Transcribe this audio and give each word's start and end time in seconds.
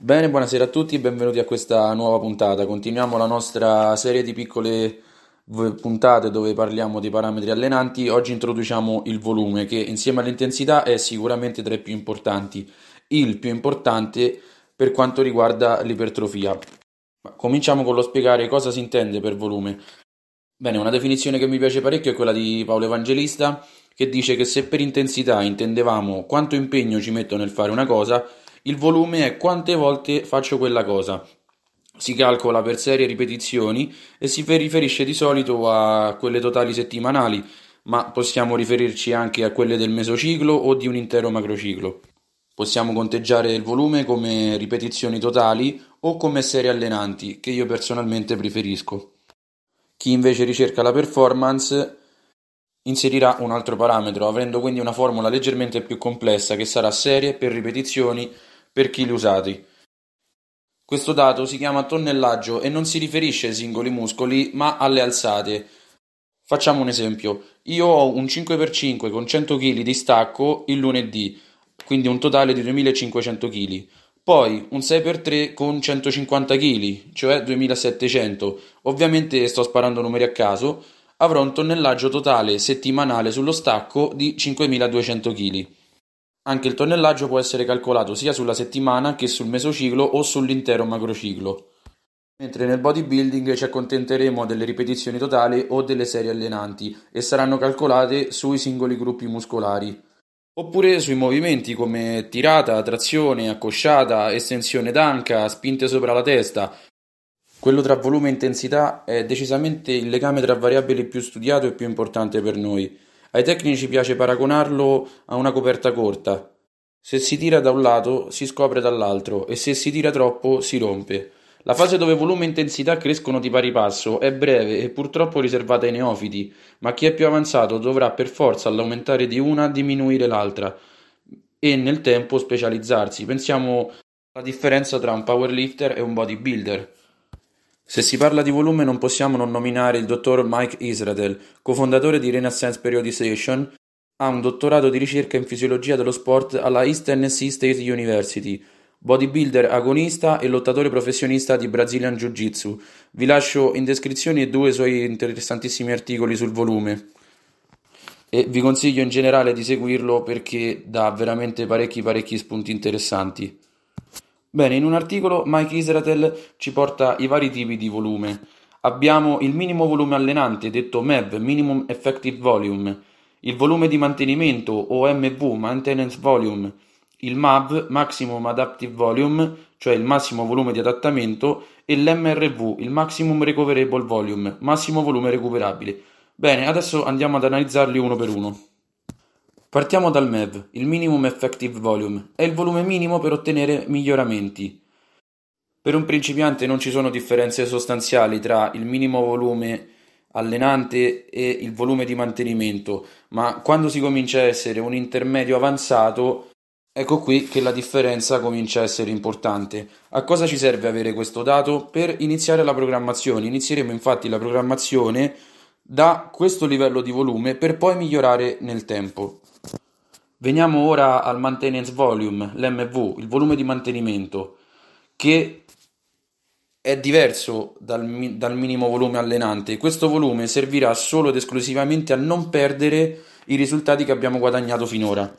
Bene, 0.00 0.30
buonasera 0.30 0.62
a 0.62 0.68
tutti 0.68 0.96
benvenuti 1.00 1.40
a 1.40 1.44
questa 1.44 1.92
nuova 1.92 2.20
puntata. 2.20 2.66
Continuiamo 2.66 3.16
la 3.16 3.26
nostra 3.26 3.96
serie 3.96 4.22
di 4.22 4.32
piccole 4.32 4.96
puntate 5.44 6.30
dove 6.30 6.54
parliamo 6.54 7.00
di 7.00 7.10
parametri 7.10 7.50
allenanti. 7.50 8.08
Oggi 8.08 8.30
introduciamo 8.30 9.02
il 9.06 9.18
volume, 9.18 9.64
che 9.64 9.74
insieme 9.74 10.20
all'intensità 10.20 10.84
è 10.84 10.98
sicuramente 10.98 11.64
tra 11.64 11.74
i 11.74 11.80
più 11.80 11.92
importanti. 11.92 12.70
Il 13.08 13.38
più 13.40 13.50
importante 13.50 14.40
per 14.76 14.92
quanto 14.92 15.20
riguarda 15.20 15.82
l'ipertrofia. 15.82 16.56
Cominciamo 17.34 17.82
con 17.82 17.96
lo 17.96 18.02
spiegare 18.02 18.46
cosa 18.46 18.70
si 18.70 18.78
intende 18.78 19.18
per 19.18 19.34
volume. 19.34 19.80
Bene, 20.56 20.78
una 20.78 20.90
definizione 20.90 21.38
che 21.38 21.48
mi 21.48 21.58
piace 21.58 21.80
parecchio 21.80 22.12
è 22.12 22.14
quella 22.14 22.32
di 22.32 22.62
Paolo 22.64 22.84
Evangelista, 22.84 23.66
che 23.92 24.08
dice 24.08 24.36
che 24.36 24.44
se 24.44 24.68
per 24.68 24.80
intensità 24.80 25.42
intendevamo 25.42 26.24
quanto 26.24 26.54
impegno 26.54 27.00
ci 27.00 27.10
metto 27.10 27.36
nel 27.36 27.50
fare 27.50 27.72
una 27.72 27.84
cosa, 27.84 28.24
il 28.62 28.76
volume 28.76 29.24
è 29.24 29.36
quante 29.36 29.74
volte 29.74 30.24
faccio 30.24 30.58
quella 30.58 30.84
cosa. 30.84 31.26
Si 31.96 32.14
calcola 32.14 32.62
per 32.62 32.78
serie 32.78 33.06
ripetizioni 33.06 33.92
e 34.18 34.28
si 34.28 34.44
riferisce 34.46 35.04
di 35.04 35.14
solito 35.14 35.70
a 35.70 36.14
quelle 36.14 36.40
totali 36.40 36.72
settimanali, 36.72 37.44
ma 37.84 38.10
possiamo 38.10 38.54
riferirci 38.54 39.12
anche 39.12 39.44
a 39.44 39.50
quelle 39.50 39.76
del 39.76 39.90
mesociclo 39.90 40.52
o 40.52 40.74
di 40.74 40.86
un 40.86 40.96
intero 40.96 41.30
macrociclo. 41.30 42.00
Possiamo 42.54 42.92
conteggiare 42.92 43.52
il 43.52 43.62
volume 43.62 44.04
come 44.04 44.56
ripetizioni 44.56 45.18
totali 45.18 45.82
o 46.00 46.16
come 46.16 46.42
serie 46.42 46.70
allenanti, 46.70 47.40
che 47.40 47.50
io 47.50 47.66
personalmente 47.66 48.36
preferisco. 48.36 49.12
Chi 49.96 50.12
invece 50.12 50.44
ricerca 50.44 50.82
la 50.82 50.92
performance 50.92 51.96
inserirà 52.82 53.36
un 53.40 53.50
altro 53.50 53.76
parametro, 53.76 54.26
avendo 54.26 54.60
quindi 54.60 54.80
una 54.80 54.92
formula 54.92 55.28
leggermente 55.28 55.82
più 55.82 55.98
complessa 55.98 56.56
che 56.56 56.64
sarà 56.64 56.90
serie 56.90 57.34
per 57.34 57.52
ripetizioni 57.52 58.32
per 58.78 58.90
chili 58.90 59.10
usati. 59.10 59.64
Questo 60.84 61.12
dato 61.12 61.46
si 61.46 61.56
chiama 61.56 61.82
tonnellaggio 61.82 62.60
e 62.60 62.68
non 62.68 62.84
si 62.84 62.98
riferisce 62.98 63.48
ai 63.48 63.54
singoli 63.54 63.90
muscoli, 63.90 64.52
ma 64.54 64.76
alle 64.76 65.00
alzate. 65.00 65.66
Facciamo 66.44 66.82
un 66.82 66.86
esempio. 66.86 67.42
Io 67.64 67.86
ho 67.86 68.14
un 68.14 68.26
5x5 68.26 69.10
con 69.10 69.26
100 69.26 69.56
kg 69.56 69.80
di 69.80 69.94
stacco 69.94 70.62
il 70.68 70.78
lunedì, 70.78 71.40
quindi 71.84 72.06
un 72.06 72.20
totale 72.20 72.52
di 72.52 72.62
2500 72.62 73.48
kg. 73.48 73.86
Poi 74.22 74.68
un 74.70 74.78
6x3 74.78 75.54
con 75.54 75.82
150 75.82 76.56
kg, 76.56 77.12
cioè 77.14 77.42
2700. 77.42 78.60
Ovviamente 78.82 79.44
sto 79.48 79.64
sparando 79.64 80.02
numeri 80.02 80.22
a 80.22 80.30
caso. 80.30 80.84
Avrò 81.16 81.42
un 81.42 81.52
tonnellaggio 81.52 82.10
totale 82.10 82.60
settimanale 82.60 83.32
sullo 83.32 83.50
stacco 83.50 84.12
di 84.14 84.36
5200 84.36 85.32
kg. 85.32 85.66
Anche 86.48 86.68
il 86.68 86.74
tonnellaggio 86.74 87.28
può 87.28 87.38
essere 87.38 87.66
calcolato 87.66 88.14
sia 88.14 88.32
sulla 88.32 88.54
settimana 88.54 89.14
che 89.14 89.26
sul 89.26 89.48
mesociclo 89.48 90.02
o 90.02 90.22
sull'intero 90.22 90.86
macrociclo. 90.86 91.72
Mentre 92.40 92.64
nel 92.64 92.78
bodybuilding 92.78 93.54
ci 93.54 93.64
accontenteremo 93.64 94.46
delle 94.46 94.64
ripetizioni 94.64 95.18
totali 95.18 95.66
o 95.68 95.82
delle 95.82 96.06
serie 96.06 96.30
allenanti 96.30 96.96
e 97.12 97.20
saranno 97.20 97.58
calcolate 97.58 98.32
sui 98.32 98.56
singoli 98.56 98.96
gruppi 98.96 99.26
muscolari. 99.26 100.00
Oppure 100.54 101.00
sui 101.00 101.16
movimenti 101.16 101.74
come 101.74 102.28
tirata, 102.30 102.80
trazione, 102.82 103.50
accosciata, 103.50 104.32
estensione 104.32 104.90
d'anca, 104.90 105.48
spinte 105.48 105.86
sopra 105.86 106.14
la 106.14 106.22
testa. 106.22 106.74
Quello 107.60 107.82
tra 107.82 107.96
volume 107.96 108.28
e 108.28 108.32
intensità 108.32 109.04
è 109.04 109.26
decisamente 109.26 109.92
il 109.92 110.08
legame 110.08 110.40
tra 110.40 110.54
variabili 110.54 111.04
più 111.04 111.20
studiato 111.20 111.66
e 111.66 111.72
più 111.72 111.86
importante 111.86 112.40
per 112.40 112.56
noi. 112.56 113.06
Ai 113.32 113.44
tecnici 113.44 113.88
piace 113.88 114.16
paragonarlo 114.16 115.08
a 115.26 115.36
una 115.36 115.52
coperta 115.52 115.92
corta. 115.92 116.50
Se 116.98 117.18
si 117.18 117.36
tira 117.36 117.60
da 117.60 117.70
un 117.70 117.82
lato 117.82 118.30
si 118.30 118.46
scopre 118.46 118.80
dall'altro 118.80 119.46
e 119.46 119.54
se 119.54 119.74
si 119.74 119.90
tira 119.90 120.10
troppo 120.10 120.62
si 120.62 120.78
rompe. 120.78 121.32
La 121.64 121.74
fase 121.74 121.98
dove 121.98 122.14
volume 122.14 122.44
e 122.44 122.48
intensità 122.48 122.96
crescono 122.96 123.38
di 123.38 123.50
pari 123.50 123.70
passo 123.70 124.20
è 124.20 124.32
breve 124.32 124.80
e 124.80 124.88
purtroppo 124.88 125.40
riservata 125.40 125.84
ai 125.84 125.92
neofiti, 125.92 126.50
ma 126.78 126.94
chi 126.94 127.04
è 127.04 127.12
più 127.12 127.26
avanzato 127.26 127.76
dovrà 127.76 128.12
per 128.12 128.28
forza 128.28 128.70
all'aumentare 128.70 129.26
di 129.26 129.38
una 129.38 129.68
diminuire 129.68 130.26
l'altra 130.26 130.74
e 131.58 131.76
nel 131.76 132.00
tempo 132.00 132.38
specializzarsi. 132.38 133.26
Pensiamo 133.26 133.90
alla 134.32 134.44
differenza 134.44 134.98
tra 134.98 135.12
un 135.12 135.24
powerlifter 135.24 135.98
e 135.98 136.00
un 136.00 136.14
bodybuilder. 136.14 136.96
Se 137.90 138.02
si 138.02 138.18
parla 138.18 138.42
di 138.42 138.50
volume 138.50 138.84
non 138.84 138.98
possiamo 138.98 139.38
non 139.38 139.50
nominare 139.50 139.96
il 139.96 140.04
dottor 140.04 140.44
Mike 140.46 140.76
Israel, 140.80 141.40
cofondatore 141.62 142.18
di 142.18 142.28
Renaissance 142.28 142.78
Periodization, 142.80 143.66
ha 144.16 144.28
un 144.28 144.42
dottorato 144.42 144.90
di 144.90 144.98
ricerca 144.98 145.38
in 145.38 145.46
fisiologia 145.46 145.96
dello 145.96 146.10
sport 146.10 146.56
alla 146.56 146.84
East 146.84 147.04
Tennessee 147.04 147.50
State 147.50 147.90
University, 147.90 148.62
bodybuilder 148.98 149.72
agonista 149.72 150.38
e 150.38 150.48
lottatore 150.48 150.90
professionista 150.90 151.56
di 151.56 151.68
Brazilian 151.68 152.14
Jiu-Jitsu. 152.14 152.78
Vi 153.12 153.24
lascio 153.24 153.74
in 153.74 153.84
descrizione 153.84 154.50
due 154.50 154.70
suoi 154.70 155.06
interessantissimi 155.06 155.90
articoli 155.90 156.36
sul 156.36 156.52
volume 156.52 157.12
e 158.28 158.44
vi 158.50 158.60
consiglio 158.60 159.00
in 159.00 159.08
generale 159.08 159.54
di 159.54 159.64
seguirlo 159.64 160.22
perché 160.22 160.82
dà 160.84 161.10
veramente 161.12 161.64
parecchi 161.64 162.02
parecchi 162.02 162.36
spunti 162.36 162.70
interessanti. 162.70 163.58
Bene, 164.58 164.74
in 164.74 164.84
un 164.84 164.94
articolo 164.94 165.44
Mike 165.46 165.76
Israel 165.76 166.36
ci 166.56 166.72
porta 166.72 167.14
i 167.20 167.28
vari 167.28 167.48
tipi 167.48 167.76
di 167.76 167.88
volume. 167.88 168.40
Abbiamo 168.80 169.38
il 169.38 169.54
minimo 169.54 169.86
volume 169.86 170.16
allenante, 170.16 170.68
detto 170.68 171.00
MEV, 171.00 171.34
Minimum 171.34 171.84
Effective 171.86 172.38
Volume, 172.38 173.02
il 173.42 173.54
volume 173.54 173.86
di 173.86 173.96
mantenimento 173.98 174.72
o 174.72 175.06
MV, 175.14 175.40
Maintenance 175.52 176.18
Volume, 176.20 176.72
il 177.18 177.36
MAV, 177.36 177.86
Maximum 177.88 178.44
Adaptive 178.46 178.94
Volume, 178.94 179.54
cioè 179.76 179.94
il 179.94 180.02
massimo 180.02 180.44
volume 180.44 180.72
di 180.72 180.80
adattamento, 180.80 181.66
e 181.84 181.96
l'MRV, 181.96 182.80
il 182.80 182.90
Maximum 182.90 183.44
Recoverable 183.44 184.02
Volume, 184.02 184.56
massimo 184.58 185.04
volume 185.04 185.30
recuperabile. 185.30 186.02
Bene, 186.34 186.66
adesso 186.66 187.04
andiamo 187.04 187.36
ad 187.36 187.44
analizzarli 187.44 187.98
uno 187.98 188.16
per 188.16 188.28
uno. 188.30 188.58
Partiamo 189.70 190.08
dal 190.08 190.30
MEV, 190.30 190.68
il 190.70 190.86
Minimum 190.86 191.26
Effective 191.26 191.78
Volume, 191.78 192.30
è 192.34 192.42
il 192.42 192.54
volume 192.54 192.82
minimo 192.82 193.18
per 193.18 193.32
ottenere 193.32 193.84
miglioramenti. 193.86 194.82
Per 195.82 195.94
un 195.94 196.06
principiante 196.06 196.66
non 196.66 196.78
ci 196.78 196.90
sono 196.90 197.10
differenze 197.10 197.66
sostanziali 197.66 198.40
tra 198.40 198.70
il 198.72 198.86
minimo 198.86 199.22
volume 199.22 199.88
allenante 200.32 201.28
e 201.28 201.50
il 201.50 201.74
volume 201.74 202.06
di 202.06 202.14
mantenimento, 202.14 203.06
ma 203.30 203.60
quando 203.60 203.90
si 203.90 204.00
comincia 204.00 204.38
a 204.38 204.44
essere 204.44 204.80
un 204.80 204.94
intermedio 204.94 205.56
avanzato, 205.56 206.48
ecco 206.90 207.18
qui 207.18 207.46
che 207.46 207.60
la 207.60 207.70
differenza 207.70 208.40
comincia 208.40 208.80
a 208.80 208.84
essere 208.84 209.10
importante. 209.10 209.86
A 210.10 210.24
cosa 210.24 210.46
ci 210.46 210.56
serve 210.56 210.88
avere 210.88 211.12
questo 211.12 211.42
dato? 211.42 211.84
Per 211.84 212.16
iniziare 212.20 212.64
la 212.64 212.72
programmazione. 212.72 213.44
Inizieremo 213.44 213.92
infatti 213.92 214.30
la 214.30 214.38
programmazione 214.38 215.34
da 215.82 216.30
questo 216.32 216.64
livello 216.64 217.02
di 217.02 217.10
volume 217.10 217.54
per 217.54 217.76
poi 217.76 217.96
migliorare 217.96 218.56
nel 218.60 218.86
tempo. 218.86 219.40
Veniamo 220.40 220.86
ora 220.86 221.24
al 221.24 221.40
maintenance 221.40 221.90
volume, 221.90 222.52
l'MV, 222.54 223.18
il 223.18 223.26
volume 223.26 223.56
di 223.56 223.64
mantenimento, 223.64 224.58
che 225.16 225.64
è 226.80 226.96
diverso 226.96 227.74
dal, 227.80 228.06
dal, 228.36 228.56
minimo 228.56 228.88
volume 228.88 229.18
allenante. 229.18 229.76
Questo 229.78 230.08
volume 230.08 230.46
servirà 230.46 230.94
solo 230.94 231.30
ed 231.30 231.36
esclusivamente 231.36 232.12
a 232.12 232.16
non 232.16 232.50
perdere 232.50 233.24
i 233.46 233.56
risultati 233.56 234.04
che 234.04 234.12
abbiamo 234.12 234.38
guadagnato 234.38 234.86
finora. 234.86 235.36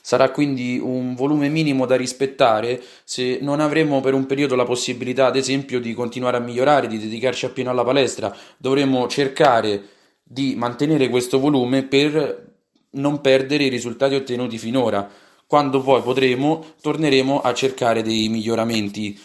Sarà 0.00 0.30
quindi 0.30 0.80
un 0.82 1.14
volume 1.14 1.50
minimo 1.50 1.84
da 1.84 1.94
rispettare 1.94 2.82
se 3.04 3.40
non 3.42 3.60
avremo 3.60 4.00
per 4.00 4.14
un 4.14 4.24
periodo 4.24 4.54
la 4.54 4.64
possibilità, 4.64 5.26
ad 5.26 5.36
esempio, 5.36 5.78
di 5.80 5.92
continuare 5.92 6.38
a 6.38 6.40
migliorare, 6.40 6.86
di 6.86 6.98
dedicarci 6.98 7.44
appieno 7.44 7.68
alla 7.68 7.84
palestra. 7.84 8.34
Dovremo 8.56 9.06
cercare 9.06 9.82
di 10.22 10.54
mantenere 10.56 11.10
questo 11.10 11.38
volume 11.38 11.82
per 11.82 12.51
non 12.92 13.20
perdere 13.20 13.64
i 13.64 13.68
risultati 13.68 14.14
ottenuti 14.14 14.58
finora. 14.58 15.08
Quando 15.46 15.80
poi 15.80 16.02
potremo, 16.02 16.64
torneremo 16.80 17.40
a 17.40 17.52
cercare 17.52 18.02
dei 18.02 18.28
miglioramenti. 18.28 19.18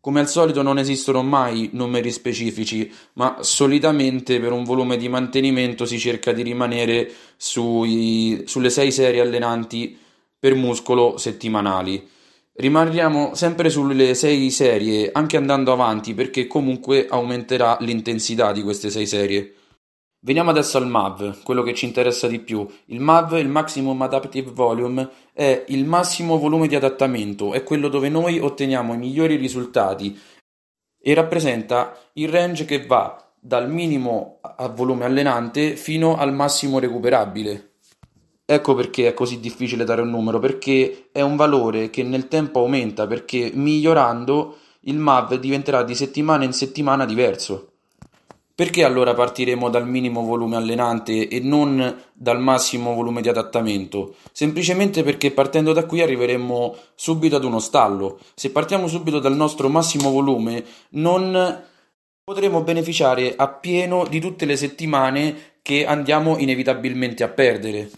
Come 0.00 0.20
al 0.20 0.28
solito 0.28 0.62
non 0.62 0.78
esistono 0.78 1.22
mai 1.24 1.70
numeri 1.72 2.12
specifici, 2.12 2.88
ma 3.14 3.38
solitamente 3.40 4.38
per 4.38 4.52
un 4.52 4.62
volume 4.62 4.96
di 4.96 5.08
mantenimento 5.08 5.84
si 5.84 5.98
cerca 5.98 6.30
di 6.32 6.42
rimanere 6.42 7.10
sui, 7.36 8.44
sulle 8.46 8.70
6 8.70 8.92
serie 8.92 9.20
allenanti 9.20 9.98
per 10.38 10.54
muscolo 10.54 11.18
settimanali. 11.18 12.08
Rimaniamo 12.52 13.34
sempre 13.34 13.68
sulle 13.68 14.14
6 14.14 14.50
serie, 14.50 15.10
anche 15.12 15.36
andando 15.36 15.72
avanti, 15.72 16.14
perché 16.14 16.46
comunque 16.46 17.06
aumenterà 17.08 17.76
l'intensità 17.80 18.52
di 18.52 18.62
queste 18.62 18.90
6 18.90 19.06
serie. 19.06 19.54
Veniamo 20.20 20.50
adesso 20.50 20.78
al 20.78 20.88
MAV, 20.88 21.42
quello 21.42 21.62
che 21.62 21.74
ci 21.74 21.84
interessa 21.84 22.26
di 22.26 22.40
più. 22.40 22.66
Il 22.86 23.00
MAV, 23.00 23.34
il 23.34 23.48
Maximum 23.48 24.00
Adaptive 24.02 24.50
Volume, 24.50 25.08
è 25.32 25.64
il 25.68 25.84
massimo 25.84 26.38
volume 26.38 26.66
di 26.66 26.74
adattamento, 26.74 27.52
è 27.52 27.62
quello 27.62 27.88
dove 27.88 28.08
noi 28.08 28.40
otteniamo 28.40 28.94
i 28.94 28.98
migliori 28.98 29.36
risultati 29.36 30.18
e 30.98 31.14
rappresenta 31.14 31.96
il 32.14 32.28
range 32.28 32.64
che 32.64 32.84
va 32.84 33.30
dal 33.38 33.70
minimo 33.70 34.40
a 34.40 34.66
volume 34.68 35.04
allenante 35.04 35.76
fino 35.76 36.16
al 36.16 36.34
massimo 36.34 36.80
recuperabile. 36.80 37.74
Ecco 38.44 38.74
perché 38.74 39.08
è 39.08 39.14
così 39.14 39.38
difficile 39.38 39.84
dare 39.84 40.02
un 40.02 40.10
numero, 40.10 40.40
perché 40.40 41.08
è 41.12 41.20
un 41.20 41.36
valore 41.36 41.90
che 41.90 42.02
nel 42.02 42.26
tempo 42.26 42.60
aumenta, 42.60 43.06
perché 43.06 43.52
migliorando 43.54 44.56
il 44.80 44.98
MAV 44.98 45.34
diventerà 45.34 45.82
di 45.82 45.94
settimana 45.94 46.44
in 46.44 46.52
settimana 46.52 47.04
diverso. 47.04 47.75
Perché 48.56 48.84
allora 48.84 49.12
partiremo 49.12 49.68
dal 49.68 49.86
minimo 49.86 50.22
volume 50.22 50.56
allenante 50.56 51.28
e 51.28 51.40
non 51.40 52.04
dal 52.14 52.40
massimo 52.40 52.94
volume 52.94 53.20
di 53.20 53.28
adattamento? 53.28 54.14
Semplicemente 54.32 55.02
perché 55.02 55.30
partendo 55.30 55.74
da 55.74 55.84
qui 55.84 56.00
arriveremo 56.00 56.74
subito 56.94 57.36
ad 57.36 57.44
uno 57.44 57.58
stallo. 57.58 58.18
Se 58.34 58.50
partiamo 58.50 58.88
subito 58.88 59.18
dal 59.18 59.36
nostro 59.36 59.68
massimo 59.68 60.10
volume 60.10 60.64
non 60.92 61.64
potremo 62.24 62.62
beneficiare 62.62 63.34
appieno 63.36 64.06
di 64.08 64.20
tutte 64.20 64.46
le 64.46 64.56
settimane 64.56 65.56
che 65.60 65.84
andiamo 65.84 66.38
inevitabilmente 66.38 67.24
a 67.24 67.28
perdere. 67.28 67.90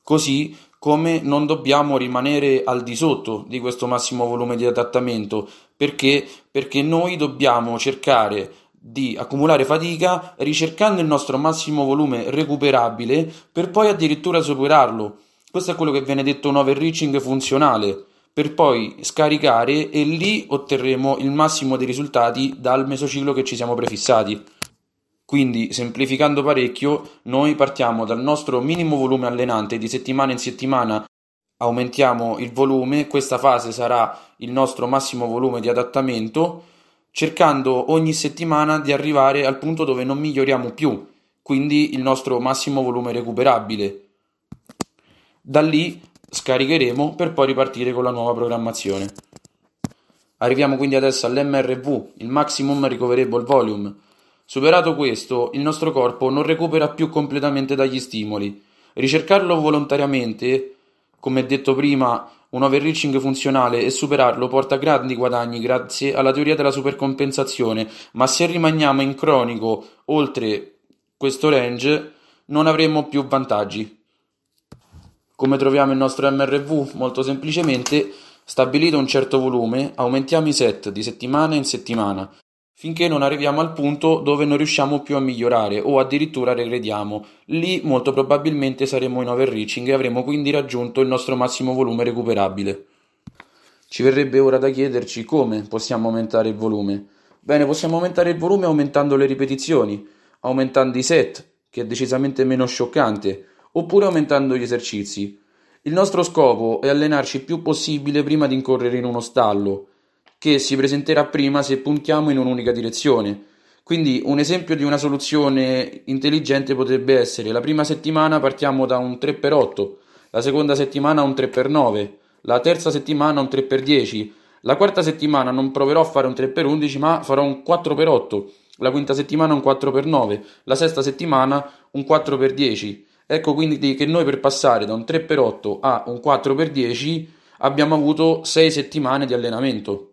Così 0.00 0.56
come 0.78 1.18
non 1.22 1.44
dobbiamo 1.44 1.96
rimanere 1.96 2.62
al 2.64 2.84
di 2.84 2.94
sotto 2.94 3.44
di 3.48 3.58
questo 3.58 3.88
massimo 3.88 4.26
volume 4.26 4.54
di 4.54 4.64
adattamento 4.64 5.48
perché, 5.76 6.24
perché 6.48 6.82
noi 6.82 7.16
dobbiamo 7.16 7.76
cercare 7.80 8.61
di 8.84 9.16
accumulare 9.16 9.64
fatica 9.64 10.34
ricercando 10.38 11.00
il 11.00 11.06
nostro 11.06 11.38
massimo 11.38 11.84
volume 11.84 12.28
recuperabile 12.30 13.32
per 13.52 13.70
poi 13.70 13.88
addirittura 13.88 14.40
superarlo. 14.40 15.18
Questo 15.48 15.70
è 15.70 15.74
quello 15.76 15.92
che 15.92 16.02
viene 16.02 16.24
detto 16.24 16.48
un 16.48 16.56
overreaching 16.56 17.20
funzionale, 17.20 18.04
per 18.32 18.54
poi 18.54 18.96
scaricare 19.02 19.88
e 19.90 20.02
lì 20.02 20.46
otterremo 20.48 21.18
il 21.18 21.30
massimo 21.30 21.76
dei 21.76 21.86
risultati 21.86 22.56
dal 22.58 22.88
mesociclo 22.88 23.32
che 23.32 23.44
ci 23.44 23.54
siamo 23.54 23.74
prefissati. 23.74 24.42
Quindi, 25.24 25.72
semplificando 25.72 26.42
parecchio, 26.42 27.20
noi 27.22 27.54
partiamo 27.54 28.04
dal 28.04 28.20
nostro 28.20 28.60
minimo 28.60 28.96
volume 28.96 29.28
allenante 29.28 29.78
di 29.78 29.86
settimana 29.86 30.32
in 30.32 30.38
settimana 30.38 31.04
aumentiamo 31.58 32.38
il 32.38 32.52
volume, 32.52 33.06
questa 33.06 33.38
fase 33.38 33.70
sarà 33.70 34.18
il 34.38 34.50
nostro 34.50 34.88
massimo 34.88 35.26
volume 35.26 35.60
di 35.60 35.68
adattamento 35.68 36.64
cercando 37.12 37.92
ogni 37.92 38.14
settimana 38.14 38.80
di 38.80 38.90
arrivare 38.90 39.44
al 39.44 39.58
punto 39.58 39.84
dove 39.84 40.02
non 40.02 40.18
miglioriamo 40.18 40.70
più, 40.70 41.06
quindi 41.42 41.94
il 41.94 42.00
nostro 42.00 42.40
massimo 42.40 42.82
volume 42.82 43.12
recuperabile. 43.12 44.00
Da 45.40 45.60
lì 45.60 46.00
scaricheremo 46.30 47.14
per 47.14 47.34
poi 47.34 47.46
ripartire 47.46 47.92
con 47.92 48.02
la 48.02 48.10
nuova 48.10 48.32
programmazione. 48.32 49.12
Arriviamo 50.38 50.76
quindi 50.76 50.96
adesso 50.96 51.26
all'MRV, 51.26 52.06
il 52.16 52.28
Maximum 52.28 52.88
Recoverable 52.88 53.44
Volume. 53.44 53.94
Superato 54.44 54.96
questo, 54.96 55.50
il 55.52 55.60
nostro 55.60 55.92
corpo 55.92 56.30
non 56.30 56.42
recupera 56.42 56.88
più 56.88 57.10
completamente 57.10 57.74
dagli 57.74 58.00
stimoli. 58.00 58.60
Ricercarlo 58.94 59.60
volontariamente, 59.60 60.76
come 61.20 61.46
detto 61.46 61.74
prima, 61.74 62.28
un 62.52 62.62
overreaching 62.62 63.18
funzionale 63.18 63.82
e 63.82 63.90
superarlo 63.90 64.48
porta 64.48 64.76
grandi 64.76 65.14
guadagni 65.14 65.60
grazie 65.60 66.14
alla 66.14 66.32
teoria 66.32 66.54
della 66.54 66.70
supercompensazione, 66.70 67.88
ma 68.12 68.26
se 68.26 68.46
rimaniamo 68.46 69.02
in 69.02 69.14
cronico 69.14 69.86
oltre 70.06 70.78
questo 71.16 71.48
range 71.48 72.12
non 72.46 72.66
avremo 72.66 73.08
più 73.08 73.26
vantaggi. 73.26 74.00
Come 75.34 75.56
troviamo 75.56 75.92
il 75.92 75.98
nostro 75.98 76.30
MRV? 76.30 76.94
Molto 76.94 77.22
semplicemente, 77.22 78.12
stabilito 78.44 78.98
un 78.98 79.06
certo 79.06 79.38
volume, 79.38 79.92
aumentiamo 79.94 80.48
i 80.48 80.52
set 80.52 80.90
di 80.90 81.02
settimana 81.02 81.54
in 81.54 81.64
settimana 81.64 82.30
finché 82.74 83.06
non 83.06 83.22
arriviamo 83.22 83.60
al 83.60 83.72
punto 83.72 84.20
dove 84.20 84.44
non 84.44 84.56
riusciamo 84.56 85.02
più 85.02 85.16
a 85.16 85.20
migliorare 85.20 85.80
o 85.80 85.98
addirittura 85.98 86.54
regrediamo. 86.54 87.24
Lì 87.46 87.80
molto 87.84 88.12
probabilmente 88.12 88.86
saremo 88.86 89.22
in 89.22 89.28
overreaching 89.28 89.88
e 89.88 89.92
avremo 89.92 90.24
quindi 90.24 90.50
raggiunto 90.50 91.00
il 91.00 91.08
nostro 91.08 91.36
massimo 91.36 91.74
volume 91.74 92.04
recuperabile. 92.04 92.86
Ci 93.86 94.02
verrebbe 94.02 94.38
ora 94.38 94.58
da 94.58 94.70
chiederci 94.70 95.24
come 95.24 95.62
possiamo 95.68 96.08
aumentare 96.08 96.48
il 96.48 96.54
volume. 96.54 97.06
Bene, 97.40 97.66
possiamo 97.66 97.96
aumentare 97.96 98.30
il 98.30 98.38
volume 98.38 98.64
aumentando 98.64 99.16
le 99.16 99.26
ripetizioni, 99.26 100.06
aumentando 100.40 100.96
i 100.96 101.02
set, 101.02 101.50
che 101.68 101.82
è 101.82 101.86
decisamente 101.86 102.44
meno 102.44 102.66
scioccante, 102.66 103.46
oppure 103.72 104.06
aumentando 104.06 104.56
gli 104.56 104.62
esercizi. 104.62 105.38
Il 105.82 105.92
nostro 105.92 106.22
scopo 106.22 106.80
è 106.80 106.88
allenarci 106.88 107.38
il 107.38 107.44
più 107.44 107.60
possibile 107.60 108.22
prima 108.22 108.46
di 108.46 108.54
incorrere 108.54 108.96
in 108.96 109.04
uno 109.04 109.20
stallo 109.20 109.88
che 110.42 110.58
si 110.58 110.74
presenterà 110.74 111.26
prima 111.26 111.62
se 111.62 111.78
puntiamo 111.78 112.30
in 112.30 112.36
un'unica 112.36 112.72
direzione. 112.72 113.44
Quindi 113.84 114.22
un 114.24 114.40
esempio 114.40 114.74
di 114.74 114.82
una 114.82 114.96
soluzione 114.96 116.02
intelligente 116.06 116.74
potrebbe 116.74 117.16
essere 117.16 117.52
la 117.52 117.60
prima 117.60 117.84
settimana 117.84 118.40
partiamo 118.40 118.84
da 118.84 118.98
un 118.98 119.18
3x8, 119.20 119.90
la 120.30 120.40
seconda 120.40 120.74
settimana 120.74 121.22
un 121.22 121.30
3x9, 121.30 122.10
la 122.40 122.58
terza 122.58 122.90
settimana 122.90 123.40
un 123.40 123.46
3x10, 123.48 124.30
la 124.62 124.74
quarta 124.74 125.00
settimana 125.00 125.52
non 125.52 125.70
proverò 125.70 126.00
a 126.00 126.04
fare 126.06 126.26
un 126.26 126.32
3x11 126.32 126.98
ma 126.98 127.22
farò 127.22 127.44
un 127.44 127.62
4x8, 127.64 128.44
la 128.78 128.90
quinta 128.90 129.14
settimana 129.14 129.54
un 129.54 129.60
4x9, 129.64 130.40
la 130.64 130.74
sesta 130.74 131.02
settimana 131.02 131.70
un 131.92 132.00
4x10. 132.00 133.02
Ecco 133.26 133.54
quindi 133.54 133.94
che 133.94 134.06
noi 134.06 134.24
per 134.24 134.40
passare 134.40 134.86
da 134.86 134.94
un 134.94 135.04
3x8 135.06 135.78
a 135.80 136.02
un 136.08 136.20
4x10 136.20 137.26
abbiamo 137.58 137.94
avuto 137.94 138.42
6 138.42 138.70
settimane 138.72 139.24
di 139.24 139.34
allenamento. 139.34 140.08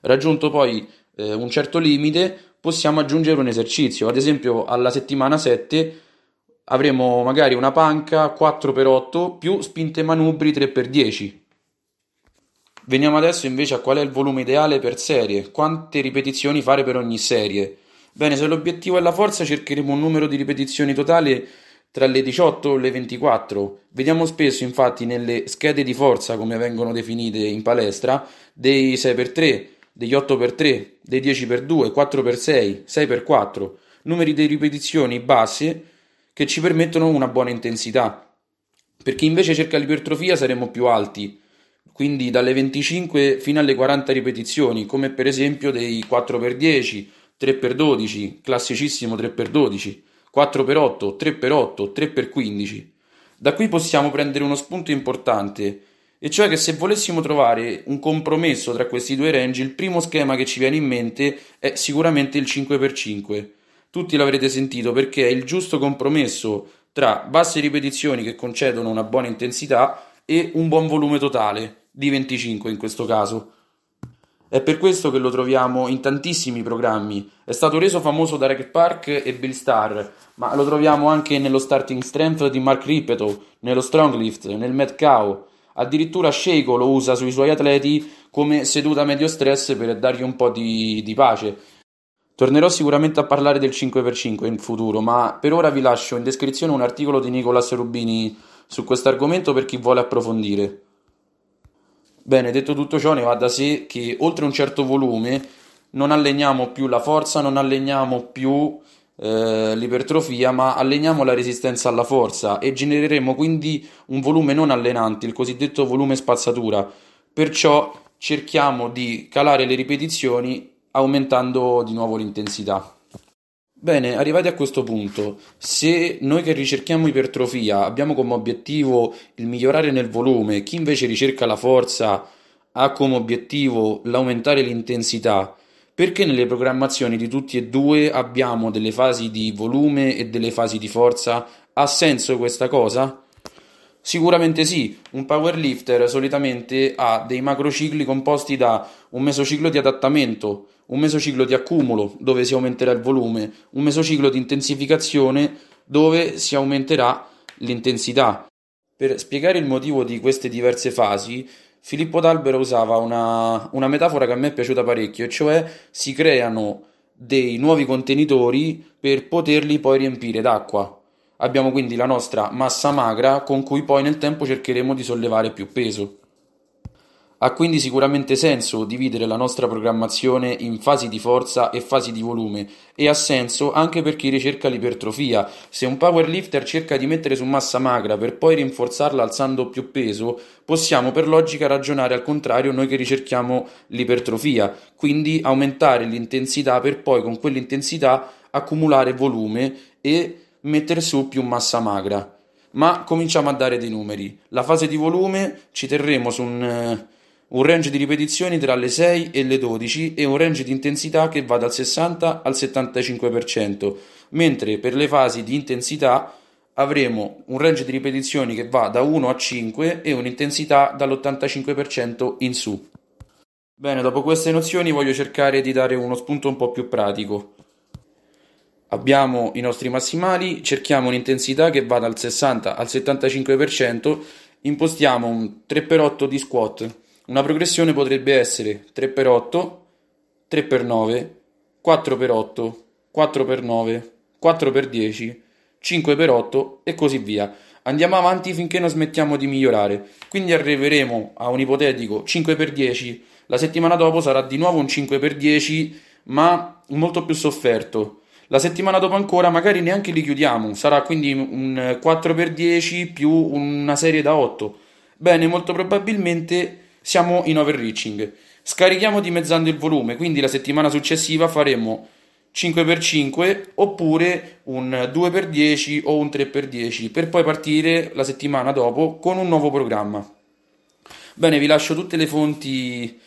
Raggiunto 0.00 0.50
poi 0.50 0.88
eh, 1.16 1.32
un 1.34 1.50
certo 1.50 1.78
limite, 1.78 2.36
possiamo 2.60 3.00
aggiungere 3.00 3.40
un 3.40 3.48
esercizio. 3.48 4.08
Ad 4.08 4.16
esempio, 4.16 4.64
alla 4.64 4.90
settimana 4.90 5.38
7 5.38 6.00
avremo 6.64 7.22
magari 7.22 7.54
una 7.54 7.72
panca 7.72 8.34
4x8 8.38 9.38
più 9.38 9.60
spinte 9.60 10.02
manubri 10.02 10.50
3x10. 10.50 11.38
Veniamo 12.86 13.16
adesso 13.16 13.46
invece 13.46 13.74
a 13.74 13.78
qual 13.78 13.98
è 13.98 14.00
il 14.00 14.10
volume 14.10 14.40
ideale 14.40 14.78
per 14.78 14.98
serie, 14.98 15.50
quante 15.50 16.00
ripetizioni 16.00 16.62
fare 16.62 16.82
per 16.82 16.96
ogni 16.96 17.18
serie. 17.18 17.76
Bene, 18.12 18.36
se 18.36 18.46
l'obiettivo 18.46 18.98
è 18.98 19.00
la 19.00 19.12
forza 19.12 19.44
cercheremo 19.44 19.92
un 19.92 20.00
numero 20.00 20.26
di 20.26 20.36
ripetizioni 20.36 20.92
totali 20.94 21.46
tra 21.92 22.06
le 22.06 22.22
18 22.22 22.76
e 22.76 22.78
le 22.78 22.90
24. 22.90 23.78
Vediamo 23.90 24.26
spesso 24.26 24.64
infatti 24.64 25.06
nelle 25.06 25.46
schede 25.46 25.82
di 25.82 25.94
forza, 25.94 26.36
come 26.36 26.56
vengono 26.56 26.92
definite 26.92 27.38
in 27.38 27.62
palestra, 27.62 28.26
dei 28.52 28.94
6x3, 28.94 29.66
degli 29.92 30.14
8x3, 30.14 30.86
dei 31.02 31.20
10x2, 31.20 31.92
4x6, 31.94 32.84
6x4, 32.86 33.70
numeri 34.02 34.32
di 34.32 34.46
ripetizioni 34.46 35.20
basse 35.20 35.84
che 36.32 36.46
ci 36.46 36.60
permettono 36.60 37.08
una 37.08 37.28
buona 37.28 37.50
intensità. 37.50 38.34
Per 39.02 39.14
chi 39.14 39.26
invece 39.26 39.54
cerca 39.54 39.78
l'ipertrofia 39.78 40.36
saremo 40.36 40.70
più 40.70 40.86
alti, 40.86 41.40
quindi 41.92 42.30
dalle 42.30 42.54
25 42.54 43.38
fino 43.40 43.60
alle 43.60 43.74
40 43.74 44.12
ripetizioni, 44.12 44.86
come 44.86 45.10
per 45.10 45.26
esempio 45.26 45.70
dei 45.70 46.04
4x10, 46.08 47.06
3x12, 47.38 48.40
classicissimo 48.42 49.16
3x12, 49.16 50.00
4x8, 50.34 51.16
3x8, 51.18 51.92
3x15. 51.94 52.86
Da 53.36 53.54
qui 53.54 53.68
possiamo 53.68 54.10
prendere 54.10 54.44
uno 54.44 54.54
spunto 54.54 54.90
importante 54.90 55.80
e 56.22 56.28
cioè 56.28 56.50
che 56.50 56.58
se 56.58 56.74
volessimo 56.74 57.22
trovare 57.22 57.82
un 57.86 57.98
compromesso 57.98 58.74
tra 58.74 58.84
questi 58.84 59.16
due 59.16 59.30
range, 59.30 59.62
il 59.62 59.70
primo 59.70 60.00
schema 60.00 60.36
che 60.36 60.44
ci 60.44 60.58
viene 60.58 60.76
in 60.76 60.84
mente 60.84 61.38
è 61.58 61.76
sicuramente 61.76 62.36
il 62.36 62.44
5x5. 62.44 63.48
Tutti 63.88 64.18
l'avrete 64.18 64.50
sentito 64.50 64.92
perché 64.92 65.26
è 65.26 65.30
il 65.30 65.44
giusto 65.44 65.78
compromesso 65.78 66.72
tra 66.92 67.26
basse 67.26 67.60
ripetizioni 67.60 68.22
che 68.22 68.34
concedono 68.34 68.90
una 68.90 69.02
buona 69.02 69.28
intensità 69.28 70.10
e 70.26 70.50
un 70.54 70.68
buon 70.68 70.88
volume 70.88 71.18
totale, 71.18 71.84
di 71.90 72.10
25 72.10 72.70
in 72.70 72.76
questo 72.76 73.06
caso. 73.06 73.52
È 74.46 74.60
per 74.60 74.76
questo 74.76 75.10
che 75.10 75.18
lo 75.18 75.30
troviamo 75.30 75.88
in 75.88 76.00
tantissimi 76.00 76.62
programmi. 76.62 77.30
È 77.44 77.52
stato 77.52 77.78
reso 77.78 77.98
famoso 78.00 78.36
da 78.36 78.46
Rec 78.46 78.66
Park 78.66 79.22
e 79.24 79.32
Bill 79.32 79.52
Starr, 79.52 80.06
ma 80.34 80.54
lo 80.54 80.66
troviamo 80.66 81.08
anche 81.08 81.38
nello 81.38 81.58
Starting 81.58 82.02
Strength 82.02 82.50
di 82.50 82.60
Mark 82.60 82.84
Ripeto, 82.84 83.44
nello 83.60 83.80
Stronglift, 83.80 84.48
nel 84.48 84.72
Metcow, 84.72 85.46
Addirittura 85.74 86.30
Sheiko 86.30 86.76
lo 86.76 86.90
usa 86.90 87.14
sui 87.14 87.30
suoi 87.30 87.50
atleti 87.50 88.10
come 88.30 88.64
seduta 88.64 89.04
medio 89.04 89.28
stress 89.28 89.74
per 89.76 89.98
dargli 89.98 90.22
un 90.22 90.36
po' 90.36 90.50
di, 90.50 91.02
di 91.02 91.14
pace. 91.14 91.56
Tornerò 92.34 92.68
sicuramente 92.68 93.20
a 93.20 93.24
parlare 93.24 93.58
del 93.58 93.70
5x5 93.70 94.46
in 94.46 94.58
futuro, 94.58 95.00
ma 95.00 95.36
per 95.38 95.52
ora 95.52 95.68
vi 95.68 95.82
lascio 95.82 96.16
in 96.16 96.22
descrizione 96.22 96.72
un 96.72 96.80
articolo 96.80 97.20
di 97.20 97.28
Nicolas 97.28 97.70
Rubini 97.72 98.34
su 98.66 98.84
questo 98.84 99.08
argomento 99.08 99.52
per 99.52 99.66
chi 99.66 99.76
vuole 99.76 100.00
approfondire. 100.00 100.82
Bene, 102.22 102.50
detto 102.50 102.74
tutto 102.74 102.98
ciò, 102.98 103.12
ne 103.12 103.22
va 103.22 103.34
da 103.34 103.48
sé 103.48 103.86
che 103.86 104.16
oltre 104.20 104.44
un 104.44 104.52
certo 104.52 104.84
volume 104.84 105.48
non 105.90 106.12
alleniamo 106.12 106.68
più 106.68 106.86
la 106.86 107.00
forza, 107.00 107.40
non 107.40 107.56
alleniamo 107.56 108.22
più 108.32 108.78
eh, 109.22 109.76
l'ipertrofia, 109.76 110.50
ma 110.50 110.74
alleniamo 110.74 111.24
la 111.24 111.34
resistenza 111.34 111.90
alla 111.90 112.04
forza 112.04 112.58
e 112.58 112.72
genereremo 112.72 113.34
quindi 113.34 113.86
un 114.06 114.20
volume 114.20 114.54
non 114.54 114.70
allenante, 114.70 115.26
il 115.26 115.34
cosiddetto 115.34 115.84
volume 115.84 116.16
spazzatura. 116.16 116.90
Perciò 117.32 117.92
cerchiamo 118.16 118.88
di 118.88 119.28
calare 119.30 119.66
le 119.66 119.74
ripetizioni 119.74 120.70
aumentando 120.92 121.82
di 121.82 121.92
nuovo 121.92 122.16
l'intensità. 122.16 122.96
Bene, 123.72 124.16
arrivati 124.16 124.48
a 124.48 124.54
questo 124.54 124.82
punto, 124.82 125.38
se 125.56 126.18
noi 126.20 126.42
che 126.42 126.52
ricerchiamo 126.52 127.06
ipertrofia 127.06 127.84
abbiamo 127.84 128.14
come 128.14 128.34
obiettivo 128.34 129.14
il 129.36 129.46
migliorare 129.46 129.90
nel 129.90 130.10
volume, 130.10 130.62
chi 130.62 130.76
invece 130.76 131.06
ricerca 131.06 131.46
la 131.46 131.56
forza 131.56 132.26
ha 132.72 132.92
come 132.92 133.16
obiettivo 133.16 134.00
l'aumentare 134.04 134.60
l'intensità, 134.60 135.56
perché 136.00 136.24
nelle 136.24 136.46
programmazioni 136.46 137.18
di 137.18 137.28
tutti 137.28 137.58
e 137.58 137.66
due 137.66 138.10
abbiamo 138.10 138.70
delle 138.70 138.90
fasi 138.90 139.30
di 139.30 139.52
volume 139.54 140.16
e 140.16 140.30
delle 140.30 140.50
fasi 140.50 140.78
di 140.78 140.88
forza? 140.88 141.46
Ha 141.74 141.86
senso 141.86 142.38
questa 142.38 142.68
cosa? 142.68 143.22
Sicuramente 144.00 144.64
sì, 144.64 144.96
un 145.10 145.26
powerlifter 145.26 146.08
solitamente 146.08 146.94
ha 146.96 147.26
dei 147.28 147.42
macrocicli 147.42 148.06
composti 148.06 148.56
da 148.56 148.88
un 149.10 149.22
mesociclo 149.22 149.68
di 149.68 149.76
adattamento, 149.76 150.68
un 150.86 151.00
mesociclo 151.00 151.44
di 151.44 151.52
accumulo 151.52 152.16
dove 152.18 152.46
si 152.46 152.54
aumenterà 152.54 152.92
il 152.92 153.02
volume, 153.02 153.52
un 153.72 153.82
mesociclo 153.82 154.30
di 154.30 154.38
intensificazione 154.38 155.54
dove 155.84 156.38
si 156.38 156.54
aumenterà 156.54 157.28
l'intensità. 157.56 158.46
Per 158.96 159.18
spiegare 159.18 159.58
il 159.58 159.66
motivo 159.66 160.02
di 160.04 160.18
queste 160.18 160.48
diverse 160.48 160.90
fasi, 160.90 161.46
Filippo 161.80 162.20
D'Albero 162.20 162.58
usava 162.58 162.96
una, 162.96 163.68
una 163.72 163.88
metafora 163.88 164.26
che 164.26 164.32
a 164.32 164.36
me 164.36 164.48
è 164.48 164.52
piaciuta 164.52 164.84
parecchio, 164.84 165.26
cioè 165.28 165.64
si 165.90 166.12
creano 166.12 166.82
dei 167.12 167.56
nuovi 167.58 167.84
contenitori 167.84 168.84
per 168.98 169.28
poterli 169.28 169.78
poi 169.78 169.98
riempire 169.98 170.40
d'acqua. 170.40 170.98
Abbiamo 171.38 171.72
quindi 171.72 171.96
la 171.96 172.06
nostra 172.06 172.50
massa 172.50 172.90
magra 172.90 173.42
con 173.42 173.62
cui 173.62 173.82
poi 173.82 174.02
nel 174.02 174.18
tempo 174.18 174.46
cercheremo 174.46 174.94
di 174.94 175.02
sollevare 175.02 175.52
più 175.52 175.68
peso. 175.72 176.19
Ha 177.42 177.52
quindi 177.52 177.80
sicuramente 177.80 178.36
senso 178.36 178.84
dividere 178.84 179.24
la 179.24 179.36
nostra 179.36 179.66
programmazione 179.66 180.54
in 180.60 180.78
fasi 180.78 181.08
di 181.08 181.18
forza 181.18 181.70
e 181.70 181.80
fasi 181.80 182.12
di 182.12 182.20
volume 182.20 182.68
e 182.94 183.08
ha 183.08 183.14
senso 183.14 183.72
anche 183.72 184.02
per 184.02 184.14
chi 184.14 184.28
ricerca 184.28 184.68
l'ipertrofia. 184.68 185.48
Se 185.70 185.86
un 185.86 185.96
powerlifter 185.96 186.64
cerca 186.64 186.98
di 186.98 187.06
mettere 187.06 187.36
su 187.36 187.44
massa 187.46 187.78
magra 187.78 188.18
per 188.18 188.36
poi 188.36 188.56
rinforzarla 188.56 189.22
alzando 189.22 189.70
più 189.70 189.90
peso, 189.90 190.38
possiamo 190.62 191.12
per 191.12 191.28
logica 191.28 191.66
ragionare 191.66 192.12
al 192.12 192.22
contrario 192.22 192.72
noi 192.72 192.86
che 192.86 192.96
ricerchiamo 192.96 193.66
l'ipertrofia, 193.86 194.76
quindi 194.94 195.40
aumentare 195.42 196.04
l'intensità 196.04 196.78
per 196.80 197.00
poi 197.00 197.22
con 197.22 197.38
quell'intensità 197.40 198.34
accumulare 198.50 199.14
volume 199.14 199.74
e 200.02 200.44
mettere 200.60 201.00
su 201.00 201.26
più 201.26 201.40
massa 201.40 201.80
magra. 201.80 202.36
Ma 202.72 203.02
cominciamo 203.04 203.48
a 203.48 203.54
dare 203.54 203.78
dei 203.78 203.88
numeri. 203.88 204.38
La 204.48 204.62
fase 204.62 204.86
di 204.86 204.96
volume 204.96 205.68
ci 205.72 205.86
terremo 205.86 206.28
su 206.28 206.42
un 206.42 207.06
un 207.50 207.64
range 207.64 207.90
di 207.90 207.98
ripetizioni 207.98 208.58
tra 208.58 208.76
le 208.76 208.88
6 208.88 209.30
e 209.32 209.42
le 209.42 209.58
12 209.58 210.14
e 210.14 210.24
un 210.24 210.36
range 210.36 210.62
di 210.62 210.70
intensità 210.70 211.28
che 211.28 211.42
va 211.42 211.56
dal 211.56 211.72
60 211.72 212.42
al 212.42 212.52
75%, 212.52 213.96
mentre 214.30 214.78
per 214.78 214.94
le 214.94 215.08
fasi 215.08 215.42
di 215.42 215.56
intensità 215.56 216.36
avremo 216.74 217.42
un 217.46 217.58
range 217.58 217.84
di 217.84 217.90
ripetizioni 217.90 218.54
che 218.54 218.68
va 218.68 218.88
da 218.88 219.02
1 219.02 219.28
a 219.28 219.36
5 219.36 220.02
e 220.02 220.12
un'intensità 220.12 220.94
dall'85% 220.96 222.36
in 222.38 222.54
su. 222.54 222.88
Bene, 223.74 224.00
dopo 224.00 224.22
queste 224.22 224.52
nozioni 224.52 224.92
voglio 224.92 225.12
cercare 225.12 225.60
di 225.60 225.72
dare 225.72 225.96
uno 225.96 226.14
spunto 226.14 226.48
un 226.48 226.56
po' 226.56 226.70
più 226.70 226.88
pratico. 226.88 227.54
Abbiamo 228.88 229.50
i 229.54 229.60
nostri 229.60 229.88
massimali, 229.88 230.62
cerchiamo 230.62 231.08
un'intensità 231.08 231.70
che 231.70 231.84
va 231.84 231.98
dal 231.98 232.16
60 232.16 232.76
al 232.76 232.86
75%, 232.86 234.18
impostiamo 234.62 235.26
un 235.26 235.52
3x8 235.68 236.24
di 236.26 236.38
squat 236.38 236.94
una 237.30 237.44
progressione 237.44 237.92
potrebbe 237.92 238.36
essere 238.36 238.86
3x8, 238.92 239.72
3x9, 240.50 241.28
4x8, 241.86 242.74
4x9, 243.16 244.10
4x10, 244.42 245.36
5x8 245.80 246.70
e 246.82 246.94
così 246.96 247.18
via. 247.18 247.54
Andiamo 247.82 248.16
avanti 248.16 248.52
finché 248.52 248.80
non 248.80 248.88
smettiamo 248.88 249.36
di 249.36 249.46
migliorare. 249.46 250.08
Quindi 250.28 250.52
arriveremo 250.52 251.34
a 251.36 251.48
un 251.50 251.60
ipotetico 251.60 252.24
5x10. 252.26 253.20
La 253.46 253.56
settimana 253.56 253.94
dopo 253.94 254.20
sarà 254.20 254.42
di 254.42 254.56
nuovo 254.56 254.78
un 254.80 254.86
5x10, 254.86 255.94
ma 256.24 256.82
molto 256.88 257.24
più 257.24 257.36
sofferto. 257.36 258.22
La 258.48 258.58
settimana 258.58 258.98
dopo 258.98 259.14
ancora 259.14 259.50
magari 259.50 259.80
neanche 259.82 260.10
li 260.10 260.22
chiudiamo, 260.22 260.74
sarà 260.74 261.02
quindi 261.02 261.32
un 261.32 261.98
4x10 262.02 263.12
più 263.12 263.30
una 263.30 263.94
serie 263.94 264.20
da 264.20 264.34
8. 264.34 264.78
Bene, 265.16 265.46
molto 265.46 265.72
probabilmente 265.72 266.79
siamo 267.10 267.42
in 267.46 267.58
overreaching. 267.58 268.32
Scarichiamo 268.62 269.18
dimezzando 269.18 269.68
il 269.68 269.76
volume, 269.76 270.14
quindi 270.14 270.40
la 270.40 270.46
settimana 270.46 270.88
successiva 270.88 271.48
faremo 271.48 272.06
5x5 272.54 273.70
oppure 273.74 274.60
un 274.64 275.10
2x10 275.12 276.02
o 276.04 276.18
un 276.18 276.28
3x10 276.28 277.10
per 277.10 277.28
poi 277.28 277.42
partire 277.42 278.12
la 278.14 278.22
settimana 278.22 278.70
dopo 278.70 279.18
con 279.18 279.38
un 279.38 279.48
nuovo 279.48 279.72
programma. 279.72 280.24
Bene, 281.34 281.58
vi 281.58 281.66
lascio 281.66 281.96
tutte 281.96 282.16
le 282.16 282.28
fonti 282.28 283.18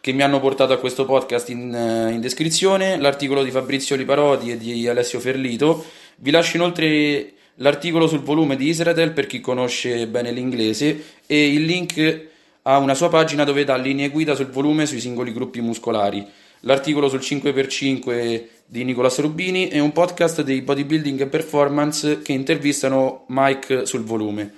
che 0.00 0.12
mi 0.12 0.22
hanno 0.22 0.38
portato 0.38 0.72
a 0.72 0.78
questo 0.78 1.04
podcast 1.04 1.48
in, 1.48 1.74
eh, 1.74 2.12
in 2.12 2.20
descrizione, 2.20 2.96
l'articolo 2.96 3.42
di 3.42 3.50
Fabrizio 3.50 3.96
Liparodi 3.96 4.52
e 4.52 4.56
di 4.56 4.86
Alessio 4.86 5.18
Ferlito. 5.18 5.84
Vi 6.18 6.30
lascio 6.30 6.58
inoltre 6.58 7.32
l'articolo 7.56 8.06
sul 8.06 8.20
volume 8.20 8.54
di 8.54 8.68
Israel 8.68 9.10
per 9.10 9.26
chi 9.26 9.40
conosce 9.40 10.06
bene 10.06 10.30
l'inglese 10.30 11.16
e 11.26 11.52
il 11.52 11.64
link 11.64 12.30
ha 12.62 12.78
una 12.78 12.94
sua 12.94 13.08
pagina 13.08 13.44
dove 13.44 13.64
dà 13.64 13.76
linee 13.76 14.10
guida 14.10 14.34
sul 14.34 14.50
volume 14.50 14.86
sui 14.86 15.00
singoli 15.00 15.32
gruppi 15.32 15.60
muscolari. 15.60 16.26
L'articolo 16.60 17.08
sul 17.08 17.18
5x5 17.18 18.44
di 18.66 18.84
Nicolas 18.84 19.18
Rubini 19.18 19.68
è 19.68 19.80
un 19.80 19.90
podcast 19.90 20.42
di 20.42 20.62
bodybuilding 20.62 21.22
e 21.22 21.26
performance 21.26 22.22
che 22.22 22.32
intervistano 22.32 23.24
Mike 23.28 23.84
sul 23.84 24.04
volume. 24.04 24.52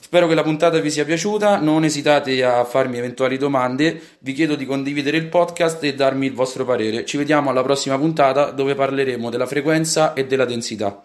Spero 0.00 0.26
che 0.26 0.34
la 0.34 0.42
puntata 0.42 0.80
vi 0.80 0.90
sia 0.90 1.04
piaciuta, 1.04 1.58
non 1.58 1.84
esitate 1.84 2.44
a 2.44 2.64
farmi 2.64 2.98
eventuali 2.98 3.38
domande, 3.38 4.00
vi 4.18 4.32
chiedo 4.32 4.54
di 4.54 4.66
condividere 4.66 5.16
il 5.16 5.28
podcast 5.28 5.82
e 5.84 5.94
darmi 5.94 6.26
il 6.26 6.34
vostro 6.34 6.64
parere. 6.64 7.04
Ci 7.04 7.16
vediamo 7.16 7.50
alla 7.50 7.62
prossima 7.62 7.96
puntata 7.96 8.50
dove 8.50 8.74
parleremo 8.74 9.30
della 9.30 9.46
frequenza 9.46 10.12
e 10.12 10.26
della 10.26 10.44
densità. 10.44 11.04